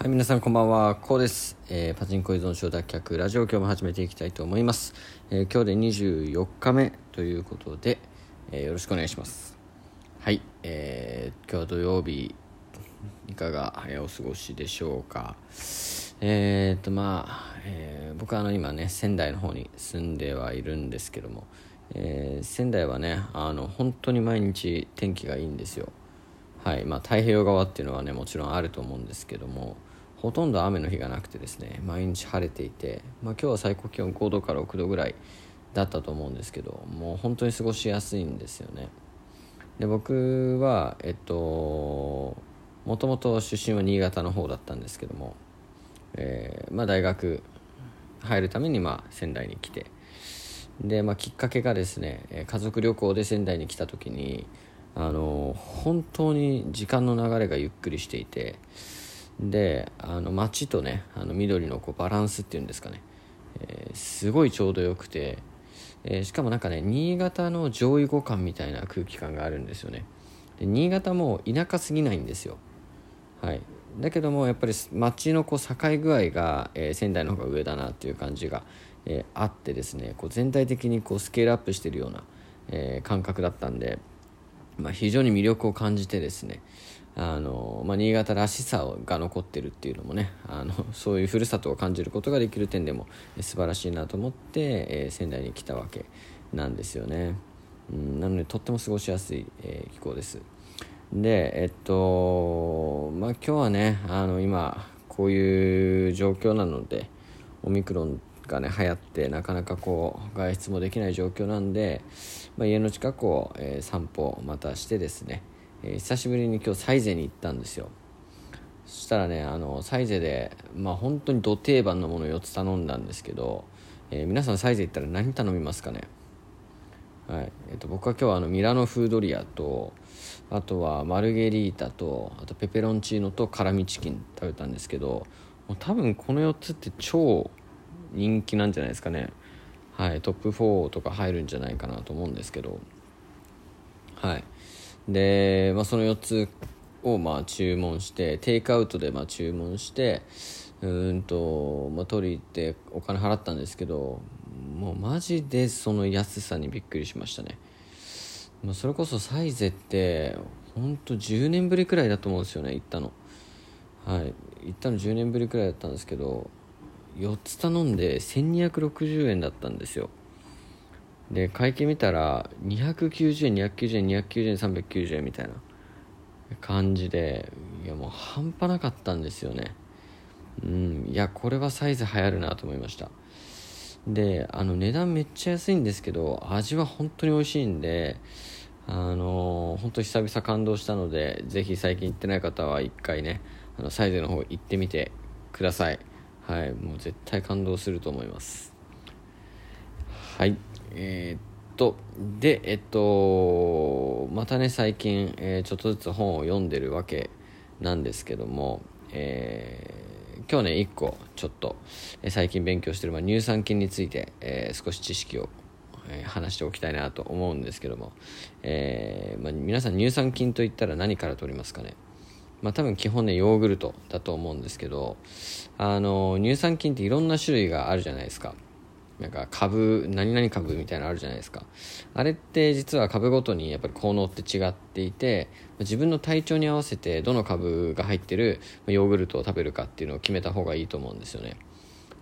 [0.00, 1.58] はい、皆さんこんばんは、こうです。
[1.68, 4.94] えーパチンコ依存症脱却ラジオ今日も始めていきたいと思います。
[5.30, 7.98] えー今日で24日目ということで、
[8.50, 9.58] えーよろしくお願いします。
[10.20, 12.34] はい、えー今日は土曜日、
[13.28, 15.36] いかが、えお過ごしでしょうか？
[16.22, 21.44] え、っと、まあ、え僕はあの今ね、仙台の方に住んではいるんですけども、
[21.94, 25.92] え仙台はね、あの、本当に毎日天気がいいんですよ。
[26.64, 29.78] はいまあ、太平洋側っていうのはねもちろんあると思うんですけども
[30.20, 35.14] ほとんど雨の日がなくてですね毎日晴れていて、まあ、今日は最高気温5度から6度ぐらい
[35.72, 38.88] だったと思うんですけどもう本当に過ごしやすいんですよね。
[39.78, 42.36] で僕はえっと
[42.84, 45.34] もともと出身は新潟の方だったんですけども、
[46.14, 47.42] えーまあ、大学
[48.20, 49.86] 入るためにまあ仙台に来て
[50.82, 54.46] で、まあ、きっかけがですね家族旅行で仙台に来た時に
[54.94, 58.56] あの本当に時間の流れがゆっくりしていて
[59.40, 63.02] であの街とねあの緑のこうバランスっていうんですかね、
[63.60, 65.38] えーすごいちょうどよくて、
[66.04, 70.04] えーしかもなんかね新潟の上位互換みたいな空気感があるんですよね。
[70.58, 72.58] で新潟も田舎すぎないんですよ。
[73.40, 73.62] はい、
[73.98, 78.62] だけどもやっぱり街のこう境具合が、えー仙台の方が上だなっていう感じが、
[79.06, 82.22] えあってですねこう全体的にこうスケールアップしてるような、
[82.68, 83.98] え感覚だったんで、
[84.78, 86.62] まあ、非常に魅力を感じてですね
[87.16, 93.06] あの、まあ、新潟らしさが残ってるっていうのもねあのそういうふるさとを感じることができる点でも
[93.40, 96.06] 素晴らしいなと思って、えー仙台に来たわけ
[96.52, 97.36] なんですよね。
[97.92, 100.40] うんなのでとっても過ごしやすい、えー気候です。
[101.12, 107.10] でえっとまあ今日はねあの今こういう状況なので
[107.62, 112.02] オミクロンがね流行ってなかなかこう外出もできない状況なんで、
[112.56, 115.42] まあ、家の近くを、えー散歩またしてですね、
[115.82, 117.88] えー久しぶりに今日サイゼに行ったんですよ。
[118.86, 123.64] そしたらねあのサイゼでまあ本当にど定番のもの4つ頼んだんですけど、
[124.10, 126.02] えー皆さんサイゼ行ったら何頼みますかね？
[127.28, 127.52] はい。
[127.70, 129.92] えっと僕は今日はあのミラノフードリアと
[130.50, 135.24] あとはマルゲリータとあとペペロンチーノと辛味チキン食べたんですけど
[135.68, 137.48] もう多分この4つって超
[138.12, 139.30] 人気なんじゃないですかね。
[139.92, 142.78] はいトップ4とか入るんじゃないかなと思うんですけど。
[144.14, 144.44] はい。
[145.08, 146.48] で、まあ、その4つ
[147.02, 150.22] をまあ注文してテイクアウトでまあ注文して
[150.82, 154.20] うんと、まあ、取り行ってお金払ったんですけど
[154.78, 157.58] もうマジでその安さにびっくりしましたね。
[158.62, 160.36] まあそれこそサイゼって
[160.74, 163.12] 本当10年ぶりくらいだと思うんですよね行ったの。
[164.06, 164.34] はい。
[164.64, 166.48] 行ったの10年ぶりくらいだったんですけど
[167.16, 170.10] 4つ頼んで1260円だったんですよ。
[171.30, 175.52] で会計見たら290円290円290円390円みたいな
[176.60, 177.52] 感じで
[177.84, 179.74] いやもう半端なかったんですよね。
[180.62, 183.10] うんいやこれはサイズ流行るなと思いました。
[184.06, 188.16] であの値段めっちゃ安いんですけど味は本当に美味しいんで
[188.86, 193.40] あの本当久々感動したのでぜひ最近行ってない方は一回ね
[193.78, 195.12] あのサイズの方行ってみて
[195.52, 195.98] ください。
[196.50, 198.74] はいもう絶対感動すると思います。
[200.36, 200.56] はい
[200.96, 201.94] えーっと
[202.40, 207.30] でえっとまたね最近、えーちょっとずつ本を読んでるわけ
[207.80, 211.76] なんですけどもえー今日ね1個ちょっと、
[212.22, 215.48] えー最近勉強してる、まあ、乳酸菌について、えー少し知識を、
[216.08, 218.10] え話しておきたいなと思うんですけども、
[218.64, 221.94] えまあ、皆さん乳酸菌といったら何から取りますかね？
[222.62, 225.16] まあ、多分基本ねヨーグルトだと思うんですけど
[225.78, 228.54] あの乳酸菌っていろんな種類があるじゃないですか。
[229.18, 231.66] なんか株何々株みたいなのあるじゃないですか。
[232.14, 235.48] あれって実は株ごとにやっぱり効能って違っていて
[235.78, 241.58] 自分の体調に合わせてどの株が入ってるヨーグルトを食べるかっていうのを決めた方がいいと思うんですよね。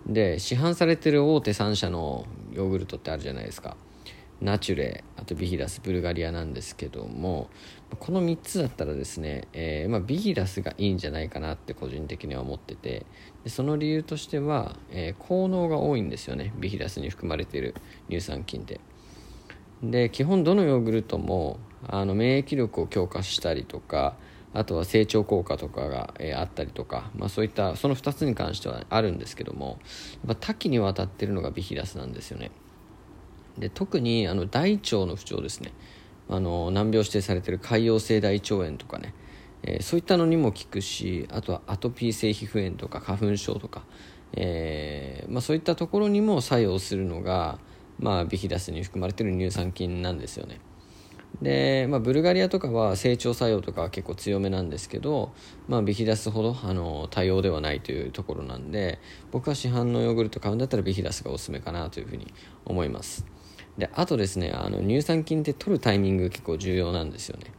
[0.07, 3.77] で市販されてる大手3社のヨーグルトってあるじゃないですか。
[4.41, 7.49] ナチュレあとビヒラスブルガリアなんですけども
[7.99, 13.05] この3つだったらですね、えーまあ、ビヒラスがいいんじゃないかなって個人的には思ってて
[13.43, 17.75] でその理由としては、えー効能が多いんですよねビヒラスに含まれている
[18.09, 18.79] 乳酸菌って。
[19.83, 21.57] で基本どのヨーグルトも
[21.87, 24.15] あの免疫力を強化したりとか
[24.53, 29.79] あとは成長効果とかが、えーあったりとか、まあ、そういったその2つに関してはあるんですけども
[30.25, 32.51] やっぱ多岐にわたってるのがビヒラスなんですよね。
[33.59, 35.73] で特にあの大腸の不調ですね。
[36.29, 39.13] あの難病指定されてる潰瘍性大腸炎とかね、
[39.63, 43.83] えーそういったのにも効くしあとはアトピー性皮膚炎とか花粉症とか、
[44.33, 47.59] えーまあ、そういったところにも作用するのが、
[47.99, 50.59] まあ、ビヒダスに含まれてる乳酸菌なんですよね。
[51.41, 55.31] で、まあ、ブルガリアとかは成長作用とかは結構強めなんですけど、
[55.67, 58.99] まあ、ビヒダスほどあの多様ではないというところなんで
[59.31, 62.33] 僕は市販のヨーグルト買うんだったらビヒダスがおすすめかなというふうに
[62.65, 63.25] 思います。
[63.79, 67.51] であとですねあの乳酸菌って取るタイミング結構重要なんですよね。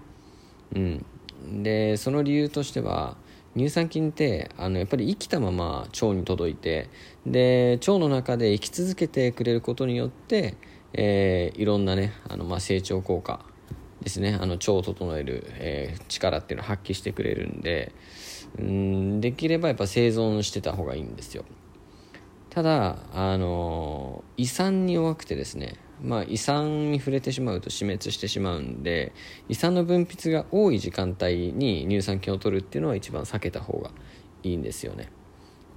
[0.77, 1.63] うん。
[1.63, 3.17] でその理由としては
[3.57, 6.89] 乳酸菌ってあのやっぱり生きたまま腸に届いて
[7.27, 10.57] で腸の中で生き続けてくれることによって、
[10.93, 13.45] えー、いろんなねあの、まあ、成長効果
[14.03, 14.39] ですね。
[14.41, 17.93] あの腸を整える、えー、力っていうのを発揮してくれるんで
[18.59, 21.45] うんできればやっぱ生存してた方がいいんですよ。
[22.51, 29.13] ただあの胃酸に弱くてですねまあ、胃酸に触れてしまうと死滅してしまうんで
[29.49, 33.91] 胃酸の分泌が多い時間帯に乳酸菌を取るっていうのは一番避けた方が
[34.43, 35.11] いいんですよね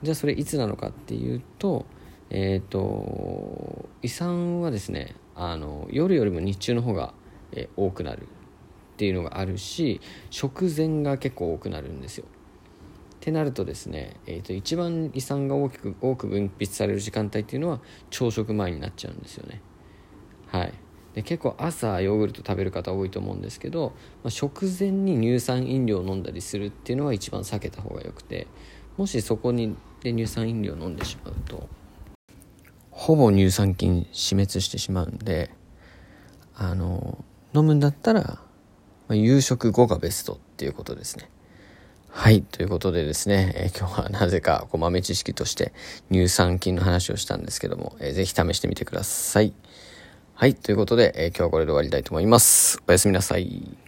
[0.01, 1.85] じゃあそれいつなのかっていうと
[2.29, 7.13] えっ、ー、と胃酸はですねあの夜よりも日中の方が
[7.55, 12.25] え多くなるっていうのがあるし食前が結構多くなるんですよ。
[12.25, 17.79] ってなるとですね、えー、と一番胃酸が大きく多く分泌される時間帯っていうのは
[18.09, 19.61] 朝食前になっちゃうんですよね。
[20.53, 20.73] はい、
[21.15, 28.45] で結構朝ヨーグルト食べる方多いと思うんですけど、まあ、食前に乳酸飲料を飲んだりするっていうのは一番避けた方がよくて
[28.95, 31.67] もしそこにで乳酸飲料を飲んでしまうと
[32.91, 35.49] ほぼ乳酸菌死滅してしまうんで
[36.55, 37.25] あの
[37.55, 38.39] 飲むんだったら、ま
[39.09, 41.29] あ、夕食後がベストっていうことですね。
[42.09, 42.43] はい。
[42.43, 45.73] ということでですね、えー、今日はなぜかこう豆知識として
[46.11, 49.51] 乳酸菌の話をしたんですけども、えー、ぜひ試してみてください。
[50.35, 50.55] はい。
[50.55, 52.81] ということで、えー、今日はこれで終わりたいと思います。
[52.87, 53.82] おやすみなさい。